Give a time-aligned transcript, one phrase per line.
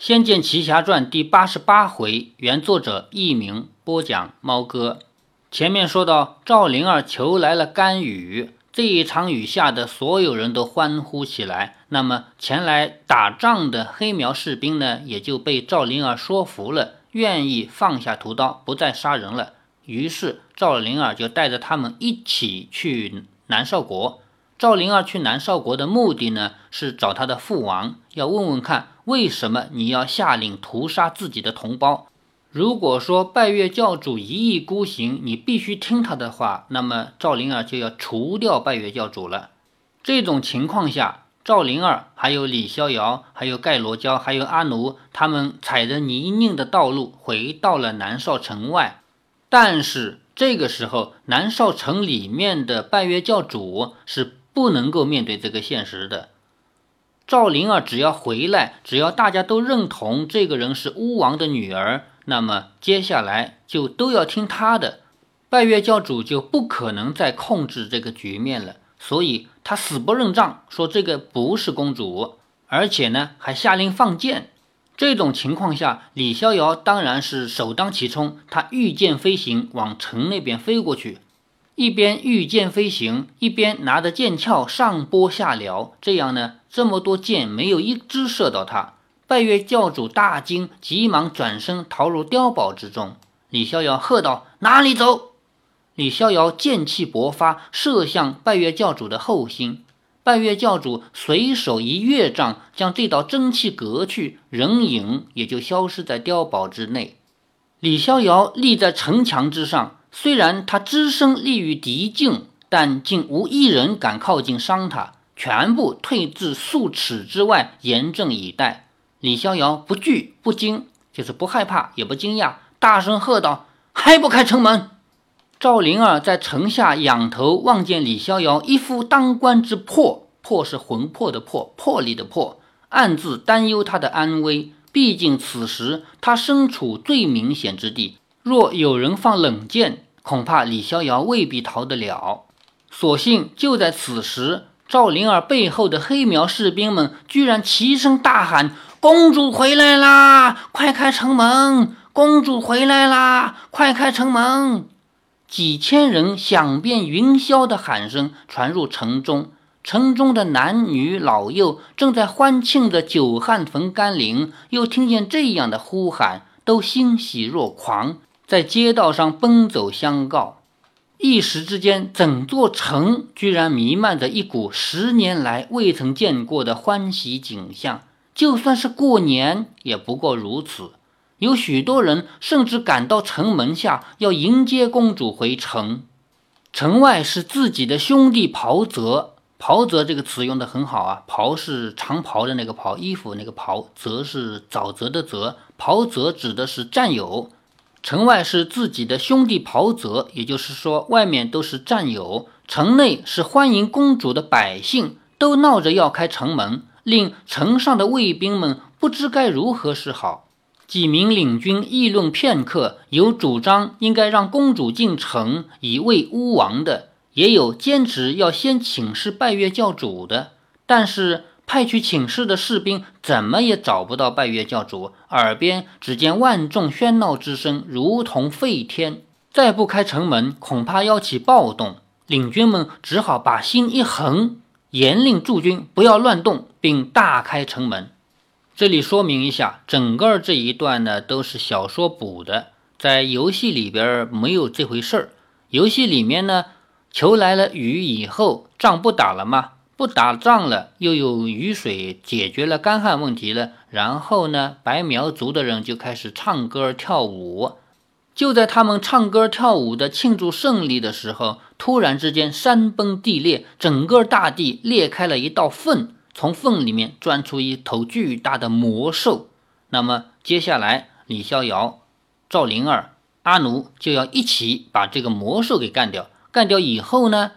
[0.00, 5.00] 仙剑奇侠传》第八十八回，原作者佚名，播讲猫哥。
[5.50, 11.76] 前面说到赵灵儿求来了甘雨，这一场雨下的所有人都欢呼起来。
[11.90, 19.52] 那么前来打仗的黑苗士兵呢，也就被赵灵儿说服了，愿意放下屠刀，不再杀人了。
[19.84, 24.22] 于是赵灵儿就带着他们一起去南少国。
[24.60, 32.08] 赵灵儿去南少国的目的呢，是找他的父王，要问问看为什么你要下令屠杀自己的同胞。
[32.50, 39.48] 如果说拜月教主一意孤行，你必须听他的话，那么赵灵儿就要除掉拜月教主了。
[40.02, 49.00] 这种情况下，赵灵儿还有李逍遥、还有盖罗娇、还有阿奴，他们踩着泥泞的道路回到了南少城外。
[49.48, 54.36] 但是这个时候，南少城里面的拜月教主是。
[54.52, 56.28] 不能够面对这个现实的，
[57.26, 65.00] 赵灵儿只要回来，只要大家都认同这个人是巫王的女儿，那么接下来就都要听她的，
[65.48, 68.76] 拜月教主就不可能再控制这个局面了。
[69.02, 72.34] 所以他死不认账，说这个不是公主，
[72.66, 74.50] 而且呢还下令放箭。
[74.94, 81.16] 这种情况下，李逍遥当然是首当其冲，他御剑飞行往城那边飞过去。
[81.74, 88.94] 一边御剑飞行，一边拿着剑鞘上拨下撩，这样呢，这么多箭没有一支射到他。
[89.26, 93.16] 拜月教主大惊，急忙转身逃入碉堡之中。
[93.48, 95.30] 李逍遥喝道：“哪里走！”
[95.94, 99.84] 李逍遥剑气勃发，射向拜月教主的后心。
[100.22, 107.16] 拜月教主随手一跃杖，将这道真气隔去，人影也就消失在碉堡之内。
[107.78, 109.96] 李逍遥立在城墙之上。
[110.12, 118.88] 虽然他只身立于敌境，但竟无一人敢靠近伤他，全部退至数尺之外，严阵以待。
[119.20, 124.90] 李逍遥不惧不惊，就是不害怕也不惊讶，大声喝道：“还不开城门！”
[125.60, 134.72] 赵灵儿在城下仰头望见李逍遥一副当官之魄，魄是魂魄的魄，魄力的魄，暗自担忧他的安危。
[134.90, 138.16] 毕竟此时他身处最明显之地。
[138.42, 142.44] 若有人放冷箭，恐怕李逍遥未必逃得了。
[142.90, 150.68] 所幸就在此时，赵灵儿背后的黑苗士兵们居然齐声大喊：“公主回来啦！
[150.72, 151.94] 快开城门！
[152.12, 153.56] 公主回来啦！
[153.70, 154.86] 快开城门！”
[155.46, 159.50] 几千人响遍云霄的喊声传入城中，
[159.84, 168.16] 城中的男女老幼正在欢庆着久旱逢甘霖，又听见这样的呼喊，都欣喜若狂。
[168.50, 170.62] 在街道上奔走相告，
[171.18, 178.02] 一时之间，整座城居然弥漫着一股十年来未曾见过的欢喜景象。
[178.34, 180.90] 就算是过年，也不过如此。
[181.38, 186.02] 有许多人甚至赶到城门下，要迎接公主回城。
[186.72, 191.22] 城外是自己的兄弟袍泽，袍泽这个词用的很好啊。
[191.28, 197.48] 袍是长袍的那个袍，衣服那个袍；泽是沼泽的泽，袍泽指的是战友。
[198.02, 210.48] 城外是自己的兄弟袍泽，也就是说，外面都是战友；城内是欢迎公主的百姓，都闹着要开城门，令城上的卫兵们不知该如何是好。
[210.86, 220.52] 几名领军议论片刻，有主张应该让公主进城以慰巫王的，也有坚持要先请示拜月教主的，
[220.86, 221.44] 但是。
[221.70, 229.22] 派去请示的士兵怎么也找不到拜月教主，耳边只见万众喧闹之声，如同沸天。
[229.52, 231.98] 再不开城门，恐怕要起暴动。
[232.26, 234.56] 领军们只好把心一横，
[234.90, 238.10] 严令驻军不要乱动，并大开城门。
[238.74, 245.28] 这里说明一下，整个这一段呢都是小说补的，在游戏里边没有这回事儿。
[245.68, 246.64] 游戏里面呢，
[247.12, 249.74] 求来了雨以后，仗不打了吗？
[250.00, 253.72] 不打仗了，又有雨水解决了干旱问题了。
[253.90, 257.72] 然后呢，白苗族的人就开始唱歌跳舞。
[258.34, 269.48] 就在他们唱歌跳舞的庆祝胜利的时候，突然之间山崩地裂，整个大地裂开了一道缝，从缝里面钻出一头巨大的魔兽。
[269.90, 272.00] 那么接下来，李逍遥、
[272.48, 273.10] 赵灵儿、
[273.42, 276.30] 阿奴就要一起把这个魔兽给干掉。
[276.50, 277.52] 干掉以后呢？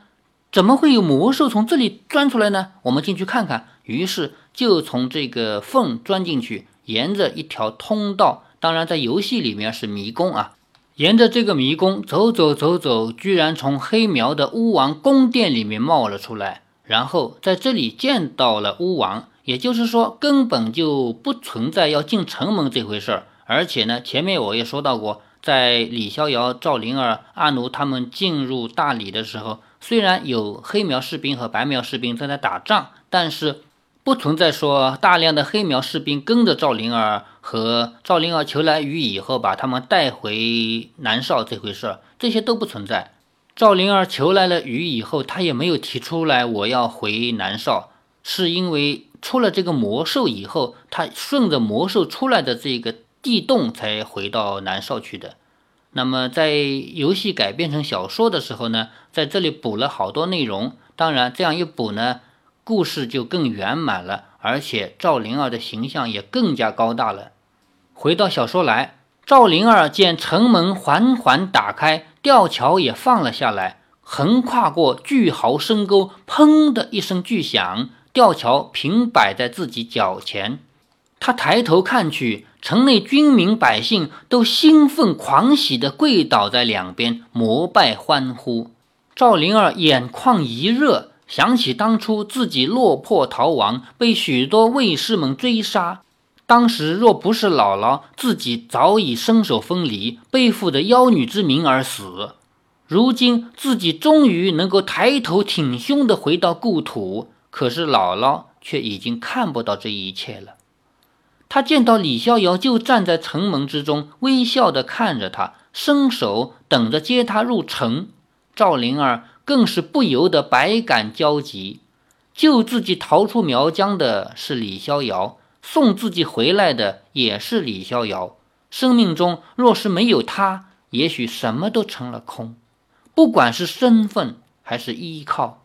[0.53, 2.73] 怎么会有魔兽从这里钻出来呢？
[2.83, 3.69] 我们进去看看。
[3.85, 10.53] 于是就从这个缝钻进去，沿着一条通道，当然在游戏里面是迷宫啊。
[10.93, 23.23] 沿着这个迷宫走走走走，居然从黑苗的巫王宫殿里面冒了出来，然后在这里见到了巫王，也就是说，根本就不存在要进城门这回事儿。
[23.45, 33.63] 而且呢，前面我也说到过，在李逍遥、赵灵儿、阿奴他们进入大理的时候，虽然有黑苗士兵和白苗士兵正在打仗，但是
[34.01, 43.11] 不存在说大量的黑苗士兵跟着赵灵儿和赵灵儿求来雨以后把他们带回南少这回事，这些都不存在。
[43.57, 47.91] 赵灵儿求来了雨以后，他也没有提出来我要回南少，
[48.23, 49.07] 是因为。
[49.21, 55.37] 出了这个魔兽以后，他顺着魔兽出来的这个地洞才回到南少去的。
[55.93, 60.73] 那么在游戏改编成小说的时候呢，在这里补了好多内容。
[60.95, 62.21] 当然，这样一补呢，
[62.63, 67.31] 故事就更圆满了，而且赵灵儿的形象也更加高大了。
[67.93, 77.89] 回到小说来，赵灵儿见城门缓缓打开，吊桥也放了下来，横跨过巨壕深沟，砰的一声巨响。
[78.11, 80.59] 吊桥平摆在自己脚前，
[81.25, 88.71] 他抬头看去，城内军民百姓都兴奋狂喜地跪倒在两边，膜拜欢呼。
[89.15, 96.01] 赵灵儿眼眶一热，想起当初自己落魄逃亡，被许多卫士们追杀，
[96.45, 102.31] 当时若不是姥姥，自己早已身首分离，背负着妖女之名而死。
[102.85, 107.29] 如今自己终于能够抬头挺胸地回到故土。
[107.49, 110.55] 可是姥姥却已经看不到这一切了。
[111.53, 118.07] 他见到李逍遥就站在城门之中，微笑地看着他，伸手等着接他入城。
[118.55, 121.79] 赵灵儿更是不由得百感交集。
[122.33, 128.35] 救自己逃出苗疆的是李逍遥，送自己回来的也是李逍遥。
[128.71, 132.55] 生命中若是没有他，也许什么都成了空，
[133.13, 135.61] 不管是身份还是依靠。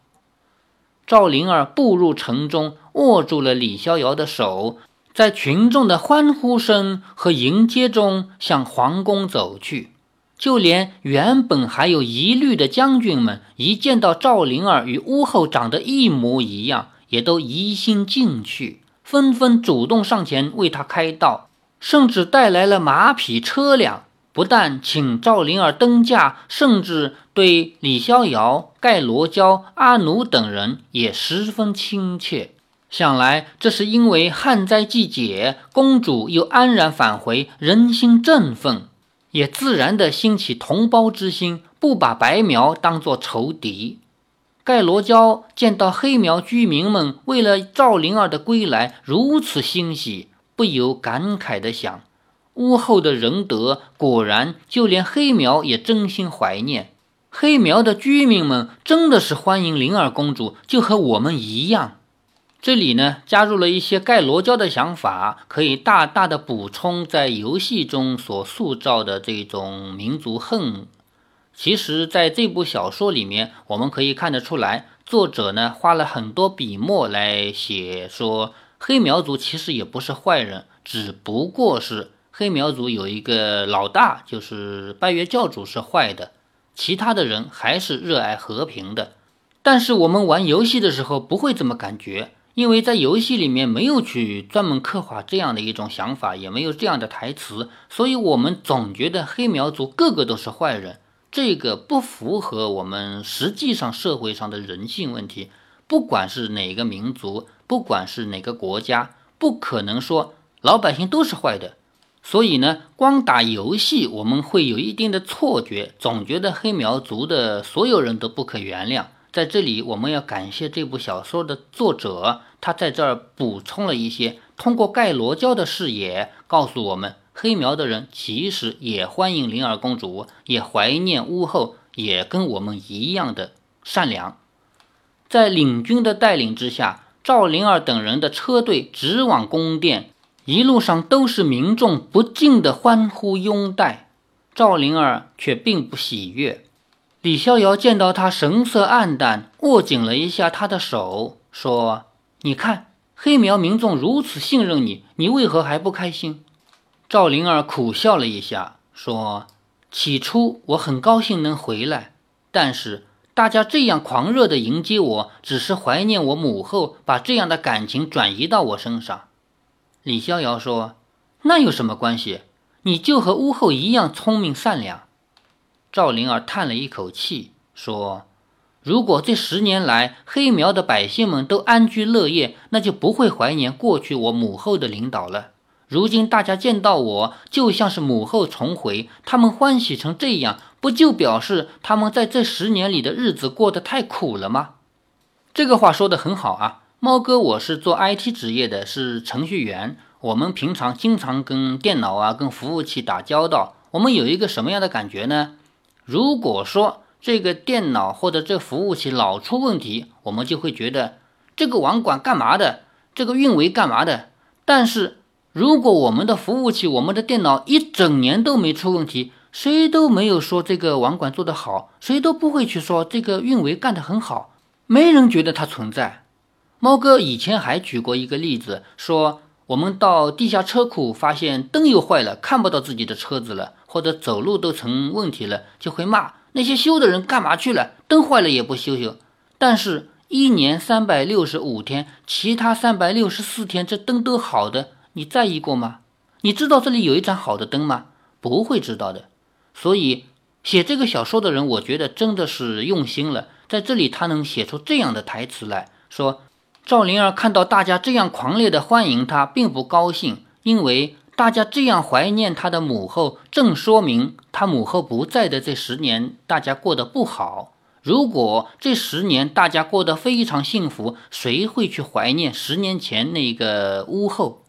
[1.07, 4.77] 赵灵儿步入城中，握住了李逍遥的手，
[5.19, 9.91] 在群众的欢呼声和迎接中向皇宫走去。
[10.39, 21.49] 就连原本还有疑虑的将军们，一见到赵灵儿与屋后长得一模一样，也都疑心进去，纷纷主动上前为他开道，
[21.81, 24.05] 甚至带来了马匹车辆。
[24.33, 32.53] 不但请赵灵儿登驾，甚至对李逍遥、盖罗娇、阿奴等人也十分亲切。
[32.91, 38.89] 想来这是因为旱灾季节，公主又安然返回，人心振奋，
[39.33, 43.99] 也自然的兴起同胞之心，不把白苗当作仇敌。
[44.65, 52.01] 盖罗娇见到黑苗居民们为了赵灵儿的归来如此欣喜，不由感慨的想。
[52.55, 56.91] 屋后的仁德，果然就连黑苗也真心怀念。
[57.31, 61.98] 黑苗的居民们真的是欢迎灵儿公主，就和我们一样。
[62.61, 70.87] 这里呢，加入了一些盖罗娇的想法，可以大大的补充在游戏中所塑造的这种民族恨。
[71.55, 82.11] 其实，在这部小说里面，我们可以看得出来，作者呢花了很多笔墨来写，说黑苗族其实也不是坏人，只不过是。
[82.33, 86.33] 黑苗族有一个老大，就是拜月教主是坏的，
[86.75, 89.13] 其他的人还是热爱和平的。
[89.63, 100.99] 但是我们玩游戏的时候不会这么感觉，因为在游戏里面没有去专门刻画这样的一种想法，也没有这样的台词，所以我们总觉得黑苗族个个都是坏人，
[101.31, 105.51] 这个不符合我们实际上社会上的人性问题。
[105.87, 111.77] 不管是哪个民族，不管是哪个国家，不可能说老百姓都是坏的。
[112.25, 119.05] 所以呢，光打游戏我们会有一定的错觉，总觉得黑苗族的所有人都不可原谅。
[119.39, 133.53] 在这里，我们要感谢这部小说的作者，他在这儿补充了一些，通过盖罗娇的视野告诉我们，黑苗的人其实也欢迎灵儿公主，也怀念屋后，也跟我们一样的
[133.85, 134.37] 善良。
[135.29, 140.11] 在领军的带领之下，赵灵儿等人的车队直往宫殿。
[140.47, 144.11] 一路上都是民众不尽的欢呼拥戴，
[144.53, 146.65] 赵灵儿却并不喜悦。
[147.21, 152.05] 李逍遥见到他神色黯淡，握紧了一下他的手，说
[152.43, 156.45] ：“你看，黑苗民众如此信任你，你为何还不开心？”
[157.09, 159.49] 赵灵儿苦笑了一下，说
[159.91, 162.13] ：“起初我很高兴能回来，
[162.53, 169.23] 但是大家这样狂热的迎接我，只是怀念我母后，把这样的感情转移到我身上。”
[170.05, 170.95] 李逍遥说
[171.43, 172.43] ：“那有什么关系？
[172.83, 175.03] 你就和屋后一样聪明善良。”
[175.91, 178.27] 赵灵儿叹了一口气说
[178.83, 185.49] ：“如果这十年来黑苗的百姓们都安居乐业，那就不会怀念过去我母后的领导了。
[185.89, 194.75] 如今大家见到我，就像是母后重回，他们欢喜成这样，不就表示他们在这十年里的日子过得太苦了吗？
[195.55, 199.97] 这个话说的很好啊，猫哥，我是做 IT 职业的，是程序员。
[200.21, 205.55] 我们平常经常跟电脑啊、跟服务器打交道，我们有一个什么样的感觉呢？
[206.09, 211.19] 如果说这个电脑或者这服务器老出问题，我们就会觉得
[211.55, 212.85] 这个网管干嘛的，
[213.15, 214.31] 这个运维干嘛的。
[214.65, 215.19] 但是
[215.53, 224.55] 如果我们的服务器、我们的电脑一整年都没出问题，谁都没有说这个网管做得好，谁都不会去说这个运维干得很好，
[224.87, 226.25] 没人觉得它存在。
[226.79, 236.35] 猫哥以前还举过一个例子，说我们到地下车库发现灯又坏了，看不到自己的车子了，或者走路都成问题了，就会骂。
[236.53, 237.93] 那些修的人干嘛去了？
[238.07, 239.17] 灯坏了也不修修。
[239.57, 246.01] 但是，一年三百六十五天，其他三百六十四天，这灯都好的，你在意过吗？
[246.43, 248.07] 你知道这里有一盏好的灯吗？
[248.41, 249.25] 不会知道的。
[249.73, 250.27] 所以，
[250.63, 253.49] 写这个小说的人，我觉得真的是用心了。
[253.69, 256.43] 在这里，他能写出这样的台词来说：
[256.85, 261.17] 赵灵儿看到大家这样狂烈的欢迎他，并不高兴，因为。
[261.39, 267.75] 大家这样怀念他的母后，正说明他母后不在的这十年，大家过得不好。
[268.03, 274.65] 如果这十年大家过得非常幸福，谁会去怀念十年前那个屋后？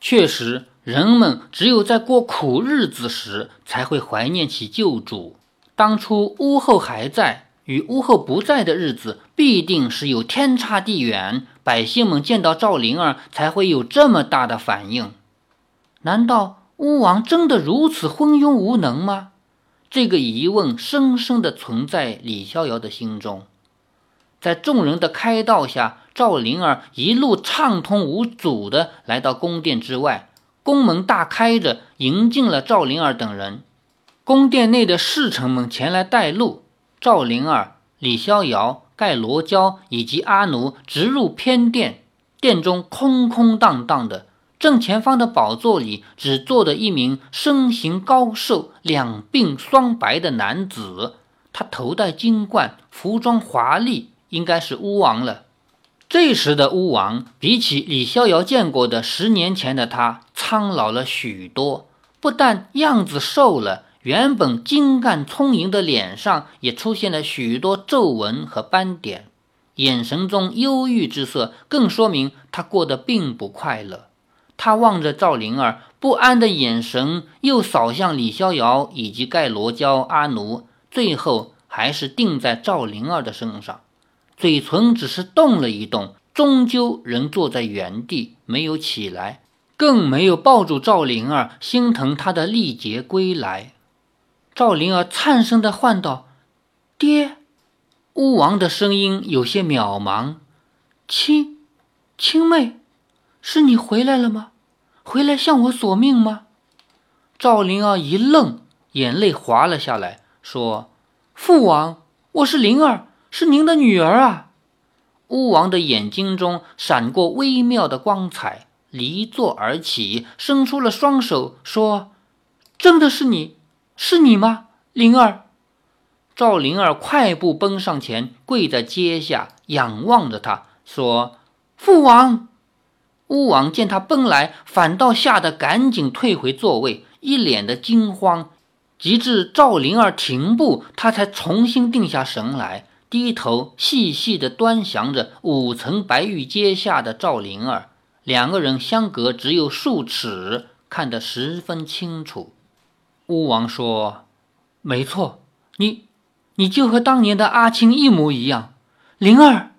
[0.00, 5.36] 确实，人们只有在过苦日子时，才会怀念起旧主。
[5.76, 11.46] 当初屋后还在，与屋后不在的日子，必定是有天差地远。
[11.62, 15.12] 百姓们见到赵灵儿，才会有这么大的反应。
[16.02, 19.30] 难道巫王真的如此昏庸无能吗？
[19.90, 23.42] 这个疑问深深的存在李逍遥的心中。
[24.40, 30.28] 在众人的开道下，赵灵儿一路畅通无阻地来到宫殿之外，
[30.62, 33.62] 宫门大开着，迎进了赵灵儿等人。
[34.22, 36.62] 宫殿内的侍臣们前来带路，
[37.00, 42.04] 赵灵儿、李逍遥、盖罗娇以及阿奴直入偏殿，
[42.40, 44.26] 殿中空空荡荡的。
[44.58, 51.14] 正前方的宝座里，只坐着一名身形高瘦、两鬓霜白的男子。
[51.52, 55.44] 他头戴金冠，服装华丽，应该是巫王了。
[56.08, 61.86] 这时的巫王，比起李逍遥见过的十年前的他，苍老了许多。
[62.20, 69.26] 不但样子瘦了，原本精干充盈的脸上也出现了许多皱纹和斑点，
[69.76, 74.07] 眼神中忧郁之色，更说明他过得并不快乐。
[74.58, 83.80] 他望着赵灵儿，不安的眼神又扫向李逍遥以及盖罗娇、阿奴，最后还是定在赵灵儿的身上。
[84.36, 89.40] 嘴唇只是动了一动，终究仍坐在原地，没有起来，
[89.76, 93.72] 更没有抱住赵灵儿，心疼她的历劫归来。
[94.54, 96.26] 赵灵儿颤声地唤道
[96.98, 97.36] ：“爹！”
[98.14, 100.34] 巫王的声音有些渺茫
[101.06, 101.58] ：“亲，
[102.16, 102.74] 亲妹。”
[103.50, 104.50] 是你回来了吗？
[105.02, 106.42] 回来向我索命吗？
[107.38, 108.60] 赵灵儿一愣，
[108.92, 110.90] 眼泪滑了下来，说
[111.34, 112.02] ：“父王，
[112.32, 114.48] 我是灵儿，是您的女儿啊！”
[115.28, 122.10] 巫王的眼睛中闪过微妙的光彩，离座而起，伸出了双手，说
[122.76, 123.56] ：“真的是你，
[123.96, 125.46] 是你吗，灵儿？”
[126.36, 131.38] 赵灵儿快步奔上前，跪在阶下，仰望着他，说
[131.78, 132.46] ：“父王。”
[133.28, 138.50] 巫王见他奔来，反倒吓得赶紧退回座位，一脸的惊慌。
[138.98, 147.90] 及至赵灵儿停步，他才重新定下神来，低头细细地端详着五层白玉阶下的赵灵儿。
[148.24, 152.52] 两个人相隔只有数尺，看得十分清楚。
[153.28, 154.24] 巫王说
[154.82, 155.38] ：“没错，
[155.76, 156.04] 你，
[156.56, 158.74] 你就和当年的阿青一模一样，
[159.18, 159.70] 灵儿。”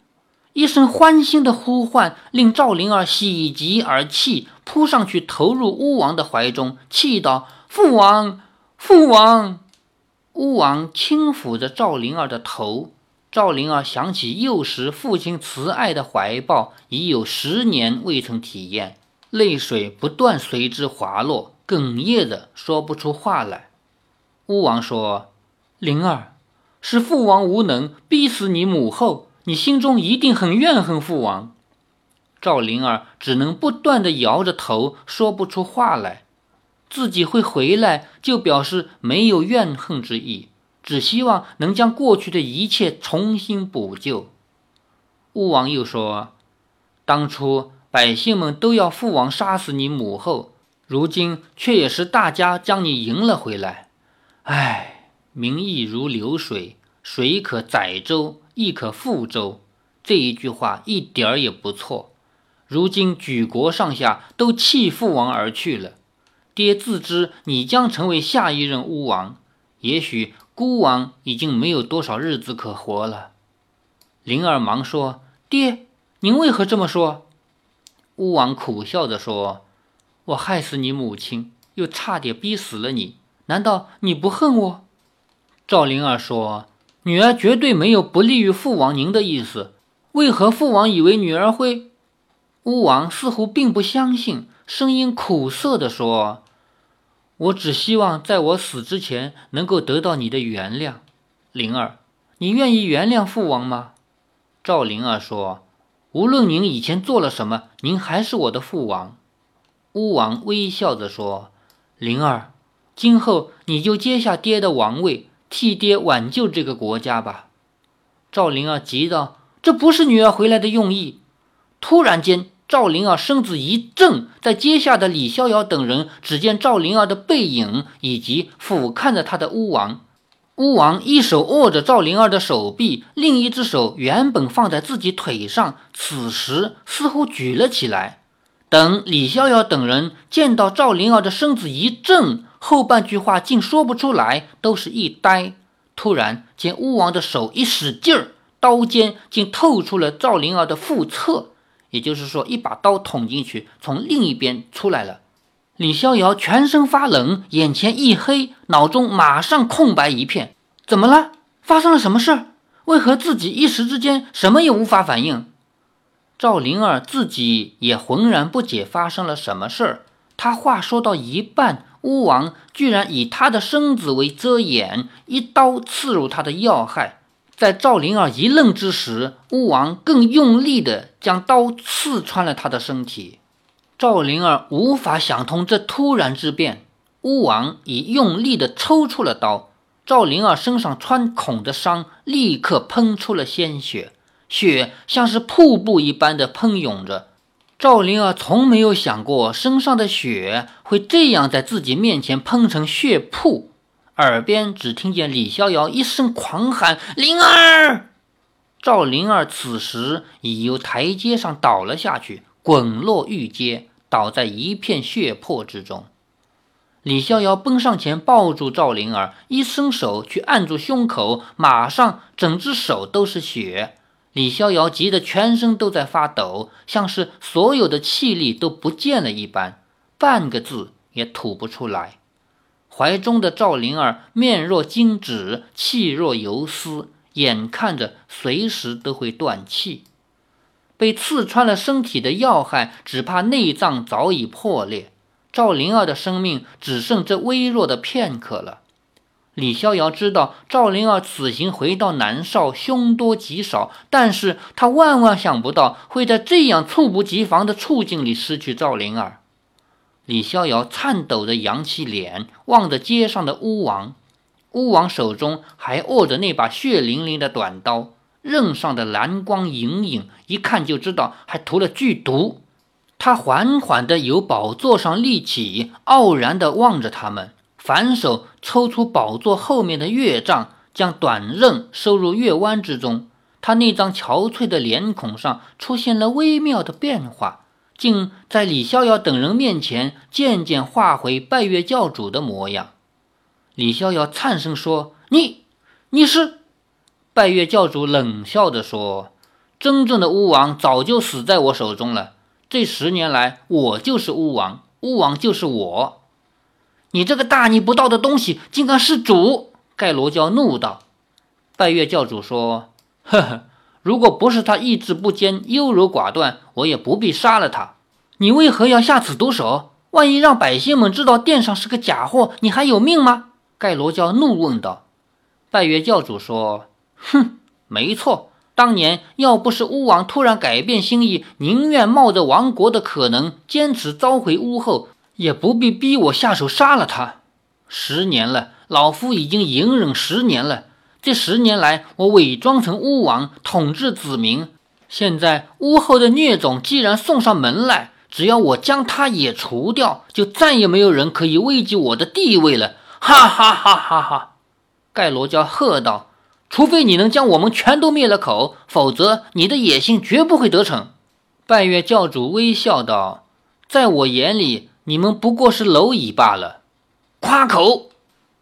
[0.60, 8.42] 一声欢欣的呼唤，令赵灵儿喜极而泣，扑上去投入巫王的怀中，气道：“父王，
[8.78, 9.62] 父王！”
[10.36, 12.92] 巫王轻抚着赵灵儿的头，
[13.32, 18.98] 赵灵儿想起幼时父亲慈爱的怀抱，已有十年未曾体验，
[19.30, 23.70] 泪水不断随之滑落，哽咽着说不出话来。
[24.48, 25.28] 巫王说
[25.80, 26.34] ：“灵儿，
[26.82, 31.55] 是父王无能，逼死你母后。”你心中一定很怨恨父王，
[32.41, 36.24] 赵灵儿只能不断的摇着头，说不出话来。
[36.89, 40.50] 自己会回来，就表示没有怨恨之意。
[40.81, 44.29] 只希望能将过去的一切重新补救。”
[45.34, 46.29] 巫王又说
[47.05, 50.53] ：“当初百姓们都要父王杀死你母后，
[50.88, 53.89] 如今却也是大家将你迎了回来。
[54.43, 59.62] 唉，民意如流水，水可载舟，亦可覆舟。
[60.04, 62.12] 这一句话一点儿也不错。
[62.68, 65.94] 如今举国上下都弃父王而去了。”
[66.54, 69.38] 爹自知你将成为下一任巫王，
[69.80, 73.32] 也许孤王已经没有多少日子可活了。
[74.24, 75.86] 灵儿忙说：“爹，
[76.20, 77.25] 您为何这么说？”
[78.18, 79.66] 巫王苦笑着说
[80.25, 84.86] ：“我害死你母亲，又差点逼死了你，难道你不恨我？”
[85.66, 86.66] 赵灵儿说
[87.03, 89.74] ：“女儿绝对没有不利于父王您的意思，
[90.13, 91.91] 为何父王以为女儿会？”
[92.63, 96.44] 巫王似乎并不相信，声音苦涩地说。
[97.38, 100.96] 我只希望在我死之前能够得到你的原谅，
[101.53, 102.00] 灵儿，
[102.39, 103.94] 你愿意原谅父王吗？
[104.62, 105.63] 赵灵儿说
[106.12, 109.15] ：“无论您以前做了什么，您还是我的父王。”
[109.94, 111.50] 巫王微笑着说
[111.98, 112.51] ：“灵儿，
[112.94, 117.48] 今后你就接下爹的王位，替爹挽救这个国家吧。”
[118.32, 121.20] 赵灵儿急道：“这不是女儿回来的用意。”
[121.82, 122.48] 突然间。
[122.70, 130.01] 赵灵儿身子一震，在阶下的李逍遥等人只见赵灵儿的背影，以及俯瞰着他的巫王。
[130.58, 138.22] 巫王一手握着赵灵儿的手臂，另一只手原本放在自己腿上，此时似乎举了起来。
[138.70, 145.54] 等李逍遥等人见到赵灵儿的身子一震，后半句话竟说不出来，都是一呆。
[145.96, 151.48] 突然见巫王的手一使劲儿，刀尖竟透出了赵灵儿的腹侧。
[151.89, 155.22] 也就是说，一把刀捅进去，从另一边出来了。
[155.75, 160.54] 李逍遥全身发冷，眼前一黑，脑中马上空白一片。
[160.86, 161.32] 怎么了？
[161.62, 162.46] 发生了什么事儿？
[162.86, 165.46] 为何自己一时之间什么也无法反应？
[166.38, 170.06] 赵灵儿自己也浑然不解发生了什么事儿。
[170.38, 177.19] 他话说到一半，巫王居然以他的身子为遮掩，一刀刺入他的要害。
[177.56, 183.39] 在赵灵儿一愣之时，巫王更用力地将刀刺穿了他的身体。
[183.97, 186.86] 赵灵儿无法想通这突然之变，
[187.21, 189.71] 巫王已用力地抽出了刀。
[190.06, 194.13] 赵灵儿身上穿孔的伤立刻喷出了鲜血，
[194.47, 197.28] 血像是瀑布一般的喷涌着。
[197.80, 203.72] 赵灵儿从没有想过身上的血会这样在自己面前喷成血瀑。
[204.18, 208.10] 耳边只听见李逍遥一声狂喊：“灵儿！”
[208.84, 216.04] 赵灵儿此时已由台阶上倒了下去，滚落玉阶，倒在一片血泊之中。
[217.02, 223.96] 李逍遥奔上前抱住赵灵儿，一伸手去按住胸口，马上整只手都是血。
[224.34, 229.82] 李逍遥急得全身都在发抖，像是所有的气力都不见了一般，
[230.18, 232.20] 半个字也吐不出来。
[232.88, 240.04] 怀中的赵灵儿面若金纸，气若游丝，眼看着随时都会断气。
[240.98, 245.12] 被刺穿了身体的要害，只怕内脏早已破裂。
[245.52, 248.82] 赵灵儿的生命只剩这微弱的片刻了。
[249.55, 259.39] 李逍遥知道赵灵儿此行回到南少凶多吉少，但是他万万想不到会在这样猝不及防的处境里失去赵灵儿。
[260.25, 264.13] 李逍遥颤抖着扬起脸，望着街上的巫王。
[264.71, 268.09] 巫王手中还握着那把血淋淋的短刀，
[268.43, 272.62] 刃上的蓝光隐隐，一看就知道还涂了剧毒。
[273.17, 277.51] 他缓缓地由宝座上立起，傲然地望着他们，
[277.89, 283.28] 反手抽出宝座后面的月杖，将短刃收入月弯之中。
[283.62, 287.62] 他那张憔悴的脸孔上出现了微妙的变化。
[287.97, 292.91] 竟在李逍遥等人面前渐渐化回拜月教主的模样。
[293.73, 295.63] 李逍遥颤声说：“你，
[296.12, 296.60] 你是？”
[297.34, 299.32] 拜月教主冷笑着说
[299.80, 302.34] ：“真正的巫王早就死在我手中了。
[302.69, 306.18] 这十年来，我就是巫王，巫王就是我。
[307.12, 311.02] 你这个大逆不道的东西，竟敢弑主！”盖罗教怒道。
[311.76, 312.89] 拜月教主说
[313.24, 313.63] ：“呵呵。”
[314.02, 317.95] 如果不是他意志不坚、优柔寡断，我也不必杀了他。
[318.38, 319.91] 你为何要下此毒手？
[320.12, 323.48] 万一让百姓们知道殿上是个假货，你还有命吗？
[323.78, 325.04] 盖罗教怒问道。
[325.69, 328.50] 拜月教主说：“哼，没错。
[328.74, 337.36] 当年要不是巫王突然改变心意，宁愿冒着亡国的可能，坚持召回巫后，也不必逼我下手杀了他。
[337.88, 340.84] 十年了，老夫已经隐忍十年了。
[341.21, 344.67] 这十年来，我伪装成巫王，统治子民。
[345.08, 352.95] 现在巫后的孽种既然送上门来，只要我将他也除掉，就再也没有人可以危及我的地位了！
[353.19, 354.56] 哈哈哈哈哈！
[355.13, 356.32] 盖罗娇喝道
[356.69, 361.08] ：“除非你能将我们全都灭了口，否则你的野心绝不会得逞。”
[361.65, 363.45] 拜月教主微笑道
[363.88, 366.82] ：“在我眼里，你们不过是蝼蚁罢了。”
[367.41, 368.10] 夸口！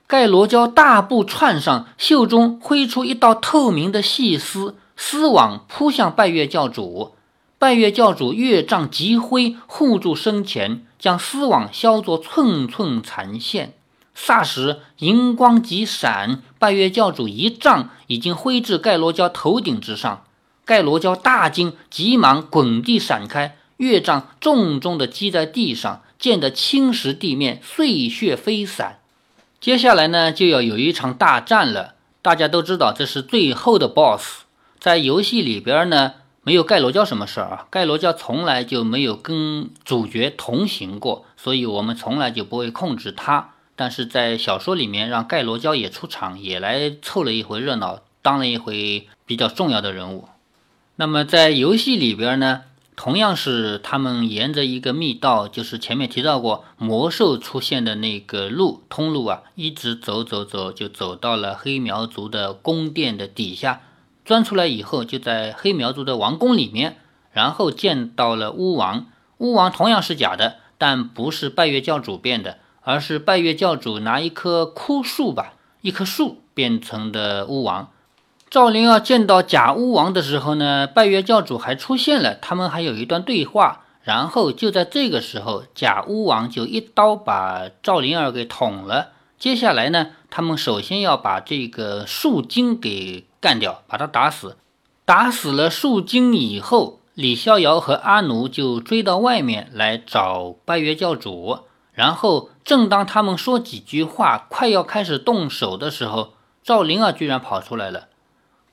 [0.07, 7.11] 盖罗娇大步窜上，袖中挥出一道透明的细丝丝网，扑向拜月教主。
[7.59, 13.73] 拜月教主月杖急挥，护住身前，将丝网削作寸寸残线。
[14.15, 20.23] 霎时，银光急闪，拜月教主一杖已经挥至盖罗娇头顶之上。
[20.63, 28.99] 盖罗娇大惊，急忙滚地闪开，月杖重重地击在地上，溅得青石地面，碎屑飞散。
[29.59, 31.95] 接下来呢，就要有一场大战了。
[32.21, 34.43] 大家都知道，这是最后的 BOSS。
[34.79, 36.13] 在游戏里边呢。
[36.43, 37.67] 没有盖罗教什么事儿啊？
[37.69, 43.49] 盖罗教从来就没有跟主角同行过，所以我们从来就不会控制他。
[43.75, 50.29] 但是在小说里面，让盖罗教也出场，也来凑了一回热闹，当了一回比较重要的人物。
[50.95, 52.61] 那么在游戏里边呢，
[52.97, 63.83] 同样是他们沿着一个密道，就是前面提到过魔兽出现的那个路通路啊，一直走走走，就走到了黑苗族的宫殿的底下。
[64.25, 66.97] 钻出来以后，就在黑苗族的王宫里面，
[67.31, 69.05] 然后见到了巫王。
[69.37, 77.91] 巫王同样是假的，但不是拜月教主变的，而是拜月教主拿一棵枯树吧，一棵树变成的巫王。
[78.49, 83.83] 赵灵儿见到假巫王的时候呢，拜月教主还出现了，他们还有一段对话。
[84.03, 89.09] 然后就在这个时候，假巫王就一刀把赵灵儿给捅了。
[89.37, 93.25] 接下来呢，他们首先要把这个树精给。
[93.39, 94.57] 干掉，把他打死。
[95.05, 101.59] 打死了树精以后，李逍遥和阿奴就追到外面来找拜月教主。
[101.91, 106.33] 然后，正当他们说几句话，快要开始动手的时候，
[106.63, 108.07] 赵灵儿居然跑出来了。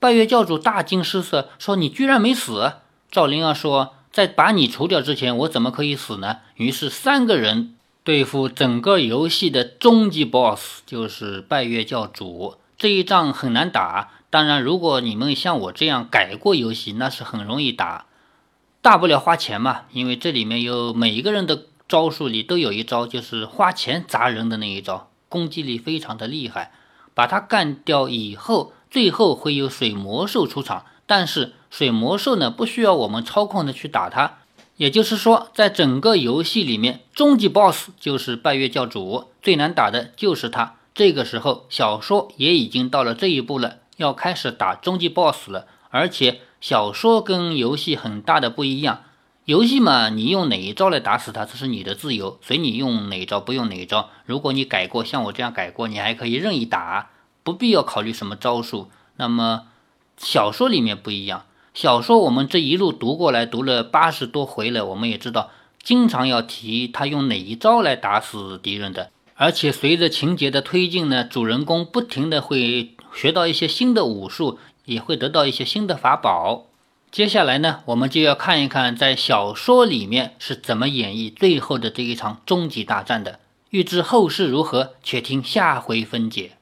[0.05, 2.75] 拜月教主大惊失色，说：“你居然没死！”
[3.11, 12.57] 赵灵儿说：“在把你除掉之前，我怎么可以死呢？”于是，三个人对付整个游戏的终极 BOSS，就是拜月教主。
[12.77, 14.11] 这一仗很难打。
[14.29, 18.05] 当然，如果你们像我这样改过游戏，那是很容易打，
[18.83, 19.85] 大不了花钱嘛。
[19.93, 26.73] 因为这里面有每一个人的招数里都有一招，就是花钱砸人的那一招，攻击力非常的厉害。
[27.15, 34.39] 把他干掉以后，最后会有水魔兽出场，但是水魔兽呢不需要我们操控的去打它。
[34.77, 40.77] 也就是说，在整个游戏里面，终极 BOSS 就是拜月教主，最难打的就是他。
[40.95, 43.79] 这个时候，小说也已经到了这一步了。
[43.97, 49.01] 要开始打终极 BOSS 了，而且小说跟游戏很大的不一样。
[49.47, 54.11] 游戏嘛，你用哪一招来打死他，这是你的自由，随你用哪一招，不用哪一招。
[54.25, 57.11] 如果你改过，像我这样改过，你还可以任意打，
[57.45, 58.91] 不必要考虑什么招数。
[59.15, 59.67] 那么
[60.17, 69.11] 小说里面不一样，小说我们这一路读过来，读了八十多回了，我们也知道，经常要提他用哪一招来打死敌人的。
[69.37, 72.91] 而且随着情节的推进呢，主人公不停的会。
[73.15, 76.67] 学到一些新的武术，也会得到一些新的法宝。
[77.13, 83.39] 接下来呢，我们就要看一看在小说里面是怎么演绎最后的这一场终极大战的。
[83.71, 86.57] 欲知后事如何，且听下回分解。